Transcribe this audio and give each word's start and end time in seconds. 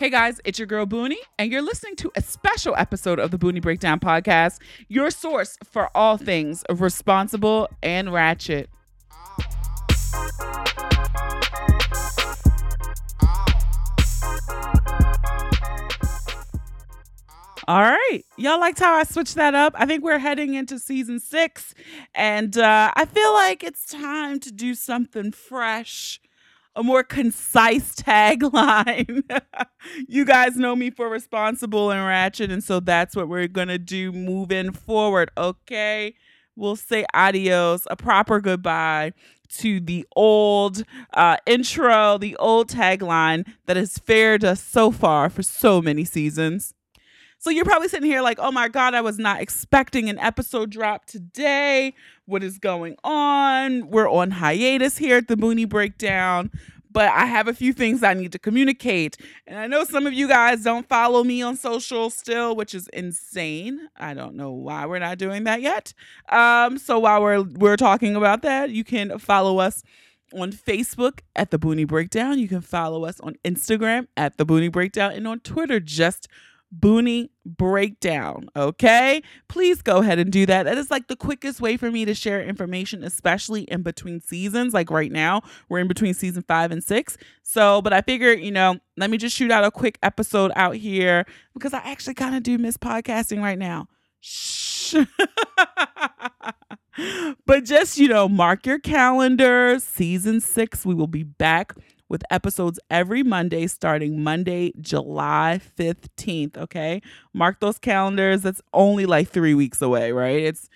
Hey 0.00 0.08
guys, 0.08 0.40
it's 0.46 0.58
your 0.58 0.64
girl 0.64 0.86
Boonie, 0.86 1.20
and 1.38 1.52
you're 1.52 1.60
listening 1.60 1.94
to 1.96 2.10
a 2.16 2.22
special 2.22 2.74
episode 2.74 3.18
of 3.18 3.30
the 3.30 3.36
Boonie 3.36 3.60
Breakdown 3.60 4.00
podcast, 4.00 4.58
your 4.88 5.10
source 5.10 5.58
for 5.62 5.94
all 5.94 6.16
things 6.16 6.64
responsible 6.70 7.68
and 7.82 8.10
ratchet. 8.10 8.70
All 17.68 17.82
right. 17.82 18.22
Y'all 18.38 18.58
liked 18.58 18.78
how 18.78 18.94
I 18.94 19.04
switched 19.04 19.34
that 19.34 19.54
up? 19.54 19.74
I 19.76 19.84
think 19.84 20.02
we're 20.02 20.18
heading 20.18 20.54
into 20.54 20.78
season 20.78 21.20
six, 21.20 21.74
and 22.14 22.56
uh, 22.56 22.90
I 22.96 23.04
feel 23.04 23.34
like 23.34 23.62
it's 23.62 23.84
time 23.84 24.40
to 24.40 24.50
do 24.50 24.74
something 24.74 25.30
fresh 25.30 26.22
a 26.76 26.82
more 26.82 27.02
concise 27.02 27.94
tagline. 27.96 29.22
you 30.08 30.24
guys 30.24 30.56
know 30.56 30.76
me 30.76 30.90
for 30.90 31.08
responsible 31.08 31.90
and 31.90 32.06
ratchet, 32.06 32.50
and 32.50 32.62
so 32.62 32.80
that's 32.80 33.16
what 33.16 33.28
we're 33.28 33.48
gonna 33.48 33.78
do 33.78 34.12
moving 34.12 34.72
forward. 34.72 35.30
Okay, 35.36 36.14
we'll 36.56 36.76
say 36.76 37.04
adios, 37.14 37.86
a 37.90 37.96
proper 37.96 38.40
goodbye 38.40 39.12
to 39.48 39.80
the 39.80 40.06
old 40.14 40.84
uh, 41.14 41.36
intro, 41.46 42.18
the 42.18 42.36
old 42.36 42.68
tagline 42.68 43.46
that 43.66 43.76
has 43.76 43.98
fared 43.98 44.44
us 44.44 44.62
so 44.62 44.90
far 44.90 45.28
for 45.28 45.42
so 45.42 45.82
many 45.82 46.04
seasons. 46.04 46.74
So 47.42 47.48
you're 47.48 47.64
probably 47.64 47.88
sitting 47.88 48.08
here 48.08 48.20
like, 48.20 48.38
oh 48.38 48.52
my 48.52 48.68
God, 48.68 48.92
I 48.92 49.00
was 49.00 49.18
not 49.18 49.40
expecting 49.40 50.10
an 50.10 50.18
episode 50.18 50.68
drop 50.68 51.06
today. 51.06 51.94
What 52.26 52.44
is 52.44 52.58
going 52.58 52.96
on? 53.02 53.88
We're 53.88 54.10
on 54.10 54.30
hiatus 54.30 54.98
here 54.98 55.16
at 55.16 55.28
the 55.28 55.38
Boonie 55.38 55.64
Breakdown. 55.64 56.50
But 56.92 57.08
I 57.08 57.24
have 57.24 57.48
a 57.48 57.54
few 57.54 57.72
things 57.72 58.02
I 58.02 58.12
need 58.12 58.32
to 58.32 58.38
communicate. 58.38 59.16
And 59.46 59.58
I 59.58 59.68
know 59.68 59.84
some 59.84 60.06
of 60.06 60.12
you 60.12 60.28
guys 60.28 60.64
don't 60.64 60.86
follow 60.86 61.24
me 61.24 61.40
on 61.40 61.56
social 61.56 62.10
still, 62.10 62.54
which 62.54 62.74
is 62.74 62.88
insane. 62.88 63.88
I 63.96 64.12
don't 64.12 64.34
know 64.34 64.50
why 64.50 64.84
we're 64.84 64.98
not 64.98 65.16
doing 65.16 65.44
that 65.44 65.62
yet. 65.62 65.94
Um, 66.28 66.76
so 66.76 66.98
while 66.98 67.22
we're 67.22 67.42
we're 67.42 67.78
talking 67.78 68.16
about 68.16 68.42
that, 68.42 68.68
you 68.68 68.84
can 68.84 69.18
follow 69.18 69.60
us 69.60 69.82
on 70.34 70.52
Facebook 70.52 71.20
at 71.34 71.50
the 71.50 71.58
Boonie 71.58 71.84
Breakdown. 71.84 72.38
You 72.38 72.48
can 72.48 72.60
follow 72.60 73.06
us 73.06 73.18
on 73.20 73.36
Instagram 73.46 74.08
at 74.18 74.36
the 74.36 74.44
Boonie 74.44 74.68
Breakdown 74.68 75.12
and 75.12 75.26
on 75.26 75.40
Twitter 75.40 75.80
just 75.80 76.28
Boonie 76.72 77.30
Breakdown. 77.44 78.48
Okay. 78.54 79.22
Please 79.48 79.82
go 79.82 79.98
ahead 79.98 80.18
and 80.18 80.30
do 80.30 80.46
that. 80.46 80.64
That 80.64 80.78
is 80.78 80.90
like 80.90 81.08
the 81.08 81.16
quickest 81.16 81.60
way 81.60 81.76
for 81.76 81.90
me 81.90 82.04
to 82.04 82.14
share 82.14 82.42
information, 82.42 83.02
especially 83.02 83.62
in 83.62 83.82
between 83.82 84.20
seasons. 84.20 84.72
Like 84.72 84.90
right 84.90 85.10
now, 85.10 85.42
we're 85.68 85.80
in 85.80 85.88
between 85.88 86.14
season 86.14 86.44
five 86.46 86.70
and 86.70 86.82
six. 86.82 87.16
So, 87.42 87.82
but 87.82 87.92
I 87.92 88.02
figured, 88.02 88.40
you 88.40 88.52
know, 88.52 88.78
let 88.96 89.10
me 89.10 89.18
just 89.18 89.36
shoot 89.36 89.50
out 89.50 89.64
a 89.64 89.70
quick 89.70 89.98
episode 90.02 90.52
out 90.54 90.76
here 90.76 91.26
because 91.54 91.74
I 91.74 91.78
actually 91.78 92.14
kind 92.14 92.34
of 92.36 92.42
do 92.42 92.56
miss 92.58 92.76
podcasting 92.76 93.42
right 93.42 93.58
now. 93.58 93.88
Shh. 94.20 94.94
but 97.46 97.64
just, 97.64 97.98
you 97.98 98.08
know, 98.08 98.28
mark 98.28 98.66
your 98.66 98.78
calendars. 98.78 99.82
Season 99.82 100.40
six, 100.40 100.86
we 100.86 100.94
will 100.94 101.06
be 101.06 101.24
back 101.24 101.74
with 102.10 102.22
episodes 102.30 102.78
every 102.90 103.22
Monday 103.22 103.66
starting 103.68 104.22
Monday, 104.22 104.72
July 104.80 105.60
15th. 105.78 106.58
Okay. 106.58 107.00
Mark 107.32 107.60
those 107.60 107.78
calendars. 107.78 108.42
That's 108.42 108.60
only 108.74 109.06
like 109.06 109.30
three 109.30 109.54
weeks 109.54 109.80
away, 109.80 110.12
right? 110.12 110.42
It's 110.42 110.68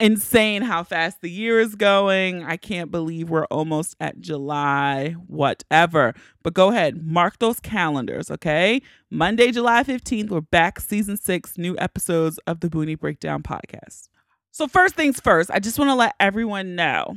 insane 0.00 0.62
how 0.62 0.82
fast 0.82 1.20
the 1.20 1.30
year 1.30 1.60
is 1.60 1.76
going. 1.76 2.42
I 2.42 2.56
can't 2.56 2.90
believe 2.90 3.30
we're 3.30 3.44
almost 3.44 3.94
at 4.00 4.20
July, 4.20 5.14
whatever. 5.28 6.14
But 6.42 6.54
go 6.54 6.70
ahead, 6.70 7.06
mark 7.06 7.38
those 7.38 7.60
calendars, 7.60 8.28
okay? 8.30 8.82
Monday, 9.10 9.52
July 9.52 9.84
15th, 9.84 10.30
we're 10.30 10.40
back, 10.40 10.80
season 10.80 11.16
six, 11.16 11.56
new 11.56 11.76
episodes 11.78 12.38
of 12.48 12.60
the 12.60 12.68
Boonie 12.68 12.96
Breakdown 12.96 13.44
podcast. 13.44 14.08
So, 14.50 14.66
first 14.66 14.96
things 14.96 15.20
first, 15.20 15.50
I 15.50 15.60
just 15.60 15.78
want 15.78 15.90
to 15.90 15.94
let 15.94 16.14
everyone 16.18 16.74
know 16.74 17.14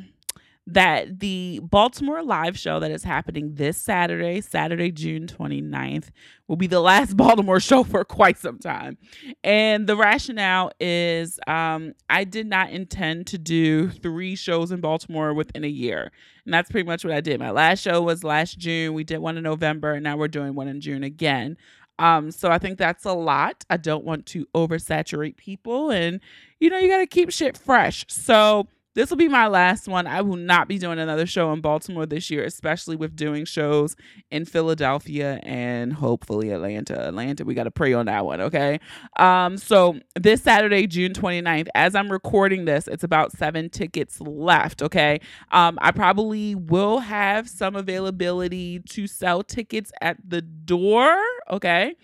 that 0.68 1.20
the 1.20 1.60
Baltimore 1.62 2.24
live 2.24 2.58
show 2.58 2.80
that 2.80 2.90
is 2.90 3.04
happening 3.04 3.54
this 3.54 3.78
Saturday, 3.78 4.42
Saturday, 4.42 4.92
June 4.92 5.28
29th, 5.28 6.10
will 6.48 6.56
be 6.56 6.66
the 6.66 6.80
last 6.80 7.16
Baltimore 7.18 7.60
show 7.60 7.84
for 7.84 8.04
quite 8.04 8.38
some 8.38 8.58
time. 8.58 8.98
And 9.44 9.86
the 9.86 9.96
rationale 9.96 10.72
is 10.80 11.40
um, 11.48 11.94
I 12.10 12.24
did 12.24 12.48
not 12.48 12.72
intend 12.72 13.28
to 13.28 13.38
do 13.38 13.90
three 13.90 14.36
shows 14.36 14.72
in 14.72 14.82
Baltimore 14.82 15.34
within 15.36 15.64
a 15.64 15.70
year. 15.70 16.12
And 16.46 16.54
that's 16.54 16.72
pretty 16.72 16.88
much 16.88 17.06
what 17.06 17.14
I 17.14 17.22
did. 17.22 17.40
My 17.40 17.52
last 17.52 17.82
show 17.82 18.02
was 18.02 18.24
last 18.24 18.58
June. 18.58 18.94
We 18.94 19.04
did 19.04 19.20
one 19.20 19.38
in 19.38 19.44
November, 19.44 19.94
and 19.94 20.04
now 20.04 20.18
we're 20.18 20.28
doing 20.28 20.56
one 20.56 20.68
in 20.68 20.82
June 20.82 21.04
again. 21.04 21.58
Um, 21.98 22.32
so 22.32 22.50
I 22.52 22.58
think 22.58 22.78
that's 22.78 23.06
a 23.06 23.14
lot. 23.14 23.64
I 23.70 23.78
don't 23.78 24.04
want 24.04 24.26
to 24.28 24.46
oversaturate 24.54 25.38
people, 25.38 25.92
and 25.92 26.20
you 26.60 26.70
know, 26.70 26.78
you 26.78 26.88
got 26.88 26.98
to 26.98 27.08
keep 27.08 27.32
shit 27.32 27.58
fresh. 27.58 28.06
So 28.10 28.68
this 28.96 29.10
will 29.10 29.18
be 29.18 29.28
my 29.28 29.48
last 29.48 29.88
one. 29.88 30.08
I 30.08 30.22
will 30.22 30.38
not 30.38 30.68
be 30.70 30.78
doing 30.78 31.00
another 31.00 31.26
show 31.26 31.52
in 31.52 31.60
Baltimore 31.60 32.06
this 32.06 32.32
year, 32.32 32.46
especially 32.46 32.96
with 32.96 33.16
doing 33.16 33.44
shows 33.44 33.96
in 34.32 34.46
Philadelphia 34.46 35.40
and 35.44 35.92
hopefully 35.92 36.50
Atlanta. 36.52 37.08
Atlanta, 37.10 37.44
we 37.44 37.54
got 37.54 37.66
to 37.66 37.72
pray 37.72 37.94
on 37.94 38.06
that 38.06 38.26
one, 38.26 38.40
okay? 38.40 38.80
Um, 39.18 39.58
so 39.58 40.00
this 40.16 40.42
Saturday, 40.42 40.88
June 40.88 41.12
29th, 41.12 41.68
as 41.76 41.94
I'm 41.94 42.10
recording 42.10 42.64
this, 42.64 42.88
it's 42.88 43.04
about 43.04 43.34
seven 43.34 43.70
tickets 43.70 44.22
left, 44.22 44.82
okay? 44.82 45.20
Um, 45.52 45.78
I 45.82 45.92
probably 45.92 46.56
will 46.56 47.00
have 47.00 47.50
some 47.50 47.76
availability 47.76 48.80
to 48.80 49.08
sell 49.08 49.44
tickets 49.44 49.92
at 50.02 50.18
the 50.26 50.42
door, 50.42 51.18
okay? 51.52 51.96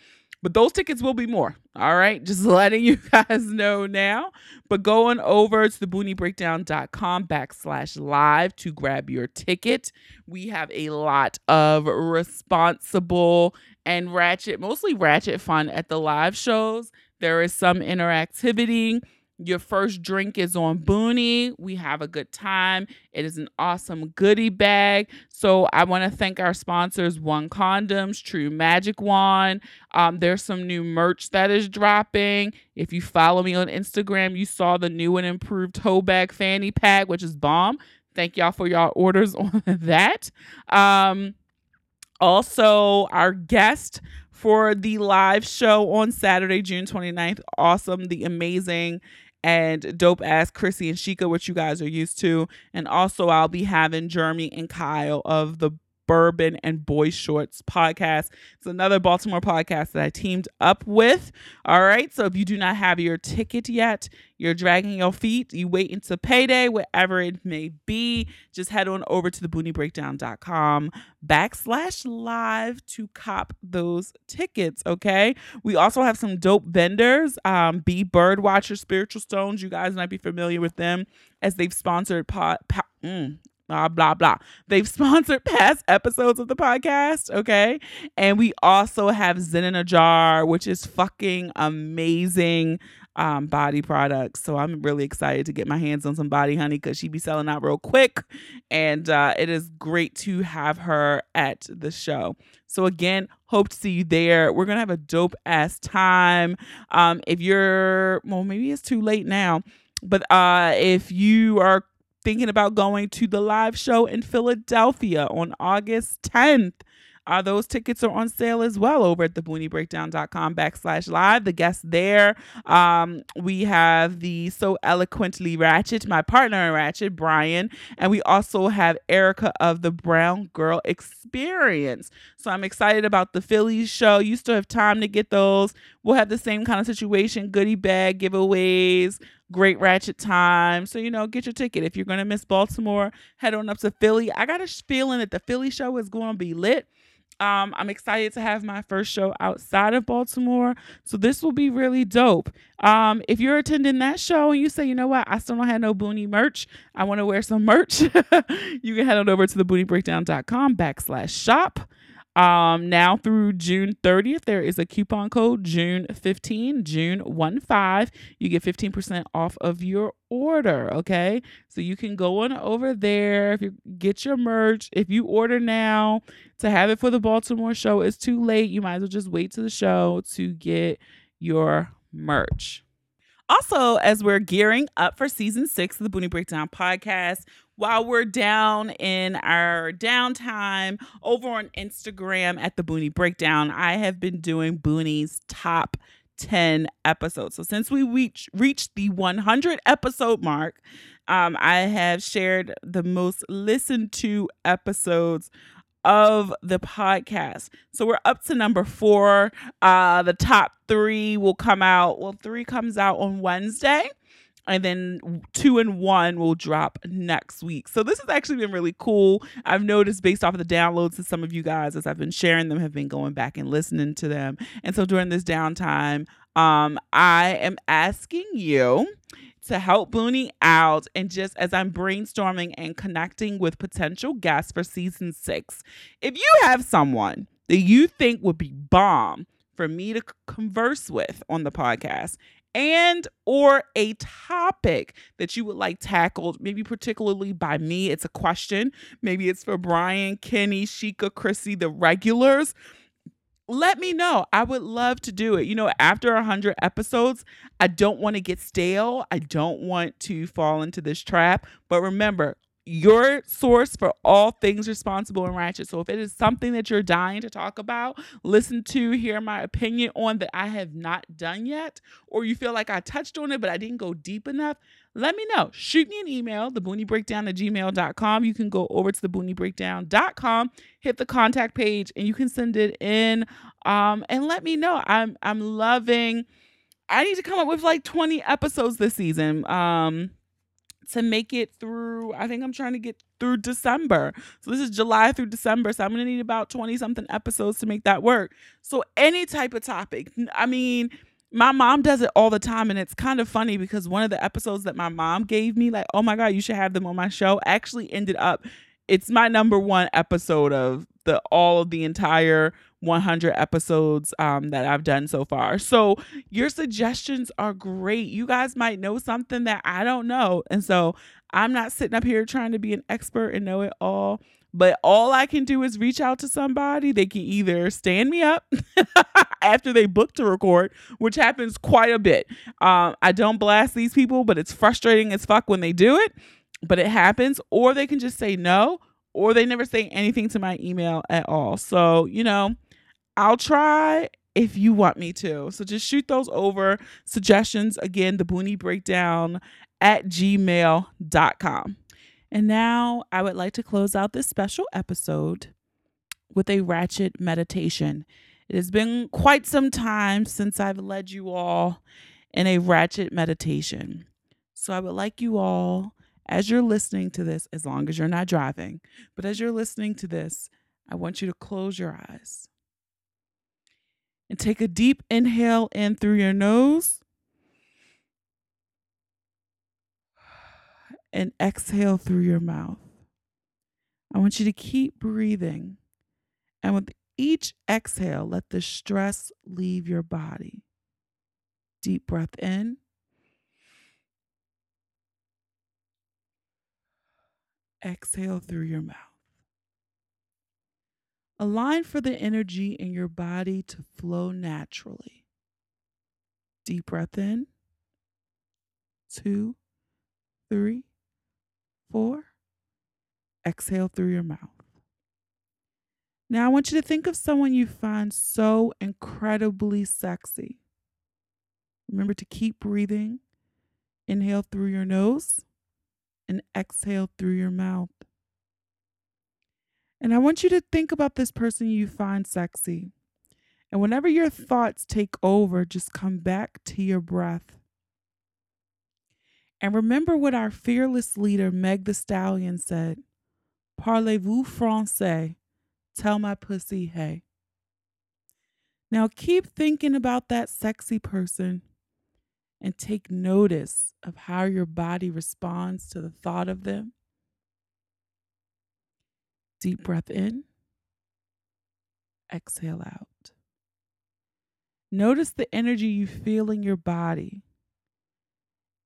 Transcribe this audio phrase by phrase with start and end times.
[0.43, 1.55] But those tickets will be more.
[1.75, 2.23] All right.
[2.23, 4.31] Just letting you guys know now.
[4.69, 9.91] But going over to the booniebreakdown.com backslash live to grab your ticket.
[10.27, 16.91] We have a lot of responsible and ratchet, mostly ratchet fun at the live shows.
[17.19, 19.01] There is some interactivity
[19.43, 21.53] your first drink is on Boonie.
[21.57, 22.87] We have a good time.
[23.13, 25.09] It is an awesome goodie bag.
[25.29, 29.61] So I want to thank our sponsors, One Condoms, True Magic Wand.
[29.93, 32.53] Um, there's some new merch that is dropping.
[32.75, 36.71] If you follow me on Instagram, you saw the new and improved toe bag fanny
[36.71, 37.77] pack, which is bomb.
[38.13, 40.29] Thank y'all for y'all orders on that.
[40.69, 41.35] Um,
[42.19, 44.01] also, our guest
[44.41, 47.39] for the live show on Saturday, June 29th.
[47.59, 48.99] Awesome, the amazing
[49.43, 52.47] and dope ass Chrissy and Shika, which you guys are used to.
[52.73, 55.71] And also, I'll be having Jeremy and Kyle of the
[56.11, 58.31] Bourbon and Boy Shorts podcast.
[58.57, 61.31] It's another Baltimore podcast that I teamed up with.
[61.63, 62.11] All right.
[62.13, 65.89] So if you do not have your ticket yet, you're dragging your feet, you wait
[65.89, 70.91] until payday, whatever it may be, just head on over to the booniebreakdown.com
[71.25, 74.83] backslash live to cop those tickets.
[74.85, 75.33] Okay.
[75.63, 77.39] We also have some dope vendors.
[77.45, 79.63] Um, B Birdwatcher Spiritual Stones.
[79.63, 81.05] You guys might be familiar with them
[81.41, 82.57] as they've sponsored pod,
[83.01, 83.37] mm,
[83.71, 84.37] blah blah blah.
[84.67, 87.79] They've sponsored past episodes of the podcast, okay?
[88.17, 92.79] And we also have Zen in a Jar, which is fucking amazing
[93.15, 94.43] um, body products.
[94.43, 97.19] So I'm really excited to get my hands on some body honey because she be
[97.19, 98.23] selling out real quick.
[98.69, 102.35] And uh, it is great to have her at the show.
[102.67, 104.53] So again, hope to see you there.
[104.53, 106.55] We're gonna have a dope ass time.
[106.89, 109.63] Um, if you're well, maybe it's too late now.
[110.03, 111.83] But uh, if you are
[112.23, 116.73] thinking about going to the live show in Philadelphia on August 10th.
[117.27, 121.45] Uh, those tickets are on sale as well over at thebooniebreakdown.com backslash live.
[121.45, 122.35] The guests there,
[122.65, 127.69] um, we have the so eloquently Ratchet, my partner in Ratchet, Brian,
[127.99, 132.09] and we also have Erica of the Brown Girl Experience.
[132.37, 134.17] So I'm excited about the Phillies show.
[134.17, 135.73] You still have time to get those.
[136.03, 139.19] We'll have the same kind of situation, goodie bag giveaways,
[139.51, 140.85] great ratchet time.
[140.85, 141.83] So, you know, get your ticket.
[141.83, 144.31] If you're going to miss Baltimore, head on up to Philly.
[144.31, 146.87] I got a feeling that the Philly show is going to be lit.
[147.41, 150.75] Um, I'm excited to have my first show outside of Baltimore.
[151.03, 152.51] So this will be really dope.
[152.79, 155.67] Um, if you're attending that show and you say, you know what, I still don't
[155.67, 158.01] have no Boonie merch, I want to wear some merch,
[158.81, 161.79] you can head on over to thebooniebreakdown.com backslash shop.
[162.35, 168.11] Um, now through June 30th, there is a coupon code June 15, June 1 5.
[168.39, 170.93] You get 15% off of your order.
[170.93, 171.41] Okay.
[171.67, 174.89] So you can go on over there if you get your merch.
[174.93, 176.21] If you order now
[176.59, 178.69] to have it for the Baltimore show, it's too late.
[178.69, 180.99] You might as well just wait to the show to get
[181.39, 182.85] your merch.
[183.51, 187.43] Also, as we're gearing up for season six of the Boonie Breakdown podcast,
[187.75, 194.21] while we're down in our downtime over on Instagram at the Boonie Breakdown, I have
[194.21, 195.97] been doing Boonie's top
[196.37, 197.57] 10 episodes.
[197.57, 200.79] So since we reach, reached the 100 episode mark,
[201.27, 205.51] um, I have shared the most listened to episodes
[206.03, 207.69] of the podcast.
[207.93, 209.51] So we're up to number four.
[209.81, 212.19] Uh, the top three will come out.
[212.19, 214.09] Well, three comes out on Wednesday.
[214.67, 217.87] And then two and one will drop next week.
[217.87, 219.43] So this has actually been really cool.
[219.65, 222.31] I've noticed based off of the downloads that some of you guys, as I've been
[222.31, 224.57] sharing them, have been going back and listening to them.
[224.83, 229.07] And so during this downtime, um, I am asking you
[229.71, 231.07] to help Boonie out.
[231.15, 235.81] And just as I'm brainstorming and connecting with potential guests for season six,
[236.21, 241.41] if you have someone that you think would be bomb for me to converse with
[241.49, 242.35] on the podcast
[242.75, 248.29] and or a topic that you would like tackled maybe particularly by me it's a
[248.29, 252.73] question maybe it's for brian kenny shika chrissy the regulars
[253.71, 254.45] let me know.
[254.51, 255.65] I would love to do it.
[255.65, 257.45] You know, after 100 episodes,
[257.79, 259.25] I don't want to get stale.
[259.31, 261.65] I don't want to fall into this trap.
[261.87, 265.87] But remember, your source for all things responsible and ratchet.
[265.87, 269.61] So if it is something that you're dying to talk about, listen to, hear my
[269.61, 273.51] opinion on that I have not done yet, or you feel like I touched on
[273.51, 274.77] it, but I didn't go deep enough,
[275.13, 275.69] let me know.
[275.73, 278.45] Shoot me an email, thebooniebreakdown at gmail.com.
[278.45, 282.95] You can go over to thebooniebreakdown.com, hit the contact page, and you can send it
[283.01, 283.45] in
[283.85, 285.01] um, and let me know.
[285.05, 286.45] I'm I'm loving
[287.09, 289.69] I need to come up with like 20 episodes this season.
[289.69, 290.31] Um
[291.11, 294.33] to make it through I think I'm trying to get through December.
[294.61, 295.91] So this is July through December.
[295.91, 298.53] So I'm to need about 20 something episodes to make that work.
[298.81, 300.31] So any type of topic.
[300.53, 301.09] I mean,
[301.51, 304.29] my mom does it all the time and it's kind of funny because one of
[304.29, 307.05] the episodes that my mom gave me like oh my god you should have them
[307.05, 308.65] on my show actually ended up
[309.07, 314.85] it's my number one episode of the all of the entire 100 episodes um, that
[314.85, 315.79] I've done so far.
[315.79, 316.15] So
[316.49, 318.27] your suggestions are great.
[318.27, 320.63] You guys might know something that I don't know.
[320.69, 321.15] And so
[321.51, 324.41] I'm not sitting up here trying to be an expert and know it all.
[324.73, 327.11] But all I can do is reach out to somebody.
[327.11, 328.65] They can either stand me up
[329.61, 332.47] after they book to record, which happens quite a bit.
[332.81, 336.33] Um, I don't blast these people, but it's frustrating as fuck when they do it.
[336.83, 337.59] But it happens.
[337.69, 338.99] Or they can just say no,
[339.33, 341.77] or they never say anything to my email at all.
[341.77, 342.75] So, you know,
[343.37, 345.71] I'll try if you want me to.
[345.71, 346.97] So just shoot those over.
[347.25, 349.61] Suggestions again, the Boonie Breakdown
[349.99, 351.97] at gmail.com.
[352.51, 355.73] And now I would like to close out this special episode
[356.53, 358.25] with a ratchet meditation.
[358.67, 362.03] It has been quite some time since I've led you all
[362.53, 364.25] in a ratchet meditation.
[364.73, 366.13] So I would like you all,
[366.49, 368.99] as you're listening to this, as long as you're not driving,
[369.35, 370.69] but as you're listening to this,
[371.09, 372.67] I want you to close your eyes
[374.49, 377.20] and take a deep inhale in through your nose
[381.33, 382.97] and exhale through your mouth.
[384.33, 385.97] I want you to keep breathing.
[386.83, 390.83] And with each exhale, let the stress leave your body.
[392.01, 392.97] Deep breath in.
[398.03, 399.15] Exhale through your mouth.
[401.59, 405.45] Align for the energy in your body to flow naturally.
[406.85, 407.67] Deep breath in.
[409.31, 409.75] Two,
[410.69, 411.03] three,
[412.11, 412.43] four.
[413.65, 414.69] Exhale through your mouth.
[416.49, 420.79] Now, I want you to think of someone you find so incredibly sexy.
[422.11, 423.39] Remember to keep breathing.
[424.27, 425.61] Inhale through your nose
[426.47, 428.09] and exhale through your mouth.
[430.19, 433.13] And I want you to think about this person you find sexy.
[433.91, 437.77] And whenever your thoughts take over, just come back to your breath.
[439.81, 443.23] And remember what our fearless leader, Meg the Stallion, said
[443.99, 445.55] Parlez-vous français?
[446.15, 447.43] Tell my pussy hey.
[449.09, 451.81] Now keep thinking about that sexy person
[452.79, 457.13] and take notice of how your body responds to the thought of them.
[459.79, 460.63] Deep breath in,
[462.53, 463.51] exhale out.
[465.11, 467.63] Notice the energy you feel in your body,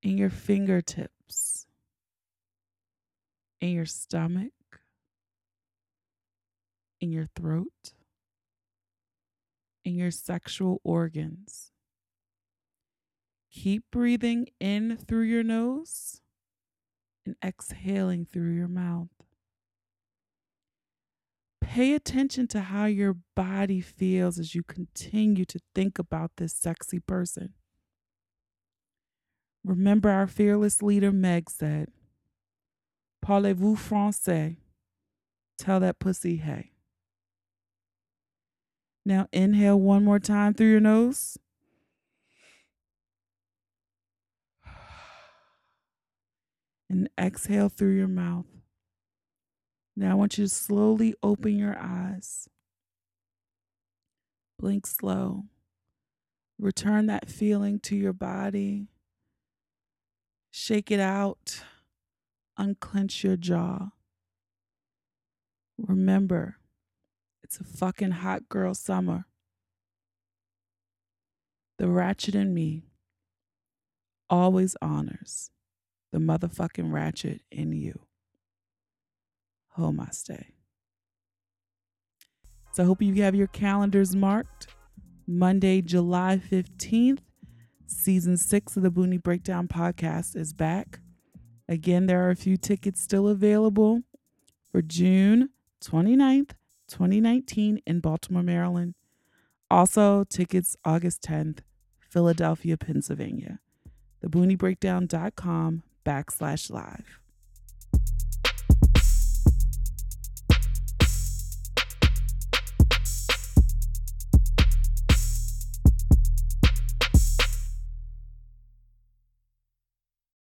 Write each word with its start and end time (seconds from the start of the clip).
in 0.05 0.19
your 0.19 0.29
fingertips, 0.29 1.65
in 3.59 3.71
your 3.71 3.87
stomach, 3.87 4.53
in 7.01 7.11
your 7.11 7.25
throat, 7.35 7.93
in 9.83 9.95
your 9.95 10.11
sexual 10.11 10.79
organs. 10.83 11.71
Keep 13.51 13.85
breathing 13.91 14.47
in 14.59 14.95
through 14.95 15.23
your 15.23 15.41
nose 15.41 16.21
and 17.25 17.35
exhaling 17.43 18.27
through 18.31 18.53
your 18.53 18.67
mouth. 18.67 19.09
Pay 21.61 21.95
attention 21.95 22.47
to 22.49 22.61
how 22.61 22.85
your 22.85 23.17
body 23.35 23.81
feels 23.81 24.37
as 24.37 24.53
you 24.53 24.61
continue 24.61 25.45
to 25.45 25.59
think 25.73 25.97
about 25.97 26.33
this 26.37 26.53
sexy 26.53 26.99
person. 26.99 27.55
Remember, 29.65 30.11
our 30.11 30.27
fearless 30.27 30.83
leader 30.83 31.11
Meg 31.11 31.49
said, 31.49 31.87
Parlez-vous 33.25 33.75
français? 33.75 34.57
Tell 35.57 35.79
that 35.79 35.97
pussy 35.97 36.37
hey. 36.37 36.73
Now 39.03 39.27
inhale 39.31 39.79
one 39.79 40.03
more 40.03 40.19
time 40.19 40.53
through 40.53 40.69
your 40.69 40.79
nose. 40.79 41.39
And 46.87 47.09
exhale 47.19 47.69
through 47.69 47.95
your 47.95 48.07
mouth. 48.07 48.45
Now 49.95 50.11
I 50.11 50.13
want 50.13 50.37
you 50.37 50.45
to 50.45 50.49
slowly 50.49 51.15
open 51.23 51.57
your 51.57 51.75
eyes. 51.79 52.47
Blink 54.59 54.85
slow. 54.85 55.45
Return 56.59 57.07
that 57.07 57.29
feeling 57.29 57.79
to 57.79 57.95
your 57.95 58.13
body. 58.13 58.89
Shake 60.57 60.89
it 60.89 61.01
out. 61.01 61.63
Unclench 62.57 63.25
your 63.25 63.35
jaw. 63.35 63.89
Remember, 65.77 66.59
it's 67.43 67.59
a 67.59 67.65
fucking 67.65 68.11
hot 68.11 68.47
girl 68.47 68.73
summer. 68.73 69.25
The 71.77 71.89
ratchet 71.89 72.35
in 72.35 72.53
me 72.53 72.85
always 74.29 74.77
honors 74.81 75.51
the 76.13 76.19
motherfucking 76.19 76.89
ratchet 76.89 77.41
in 77.51 77.73
you. 77.73 77.99
Stay. 80.11 80.53
So 82.71 82.83
I 82.83 82.85
hope 82.85 83.01
you 83.01 83.21
have 83.23 83.35
your 83.35 83.47
calendars 83.47 84.15
marked. 84.15 84.67
Monday, 85.27 85.81
July 85.81 86.41
15th, 86.49 87.19
season 87.87 88.37
six 88.37 88.75
of 88.77 88.83
the 88.83 88.91
Boonie 88.91 89.17
Breakdown 89.17 89.67
podcast 89.67 90.35
is 90.35 90.53
back. 90.53 90.99
Again, 91.67 92.05
there 92.05 92.25
are 92.25 92.29
a 92.29 92.35
few 92.35 92.57
tickets 92.57 93.01
still 93.01 93.27
available 93.27 94.03
for 94.71 94.81
June 94.81 95.49
29th, 95.83 96.51
2019 96.87 97.81
in 97.85 97.99
Baltimore, 97.99 98.43
Maryland. 98.43 98.95
Also, 99.69 100.23
tickets 100.25 100.75
August 100.85 101.21
10th, 101.23 101.59
Philadelphia, 101.99 102.77
Pennsylvania. 102.77 103.59
TheBoonieBreakdown.com 104.23 105.83
backslash 106.05 106.69
live. 106.69 107.19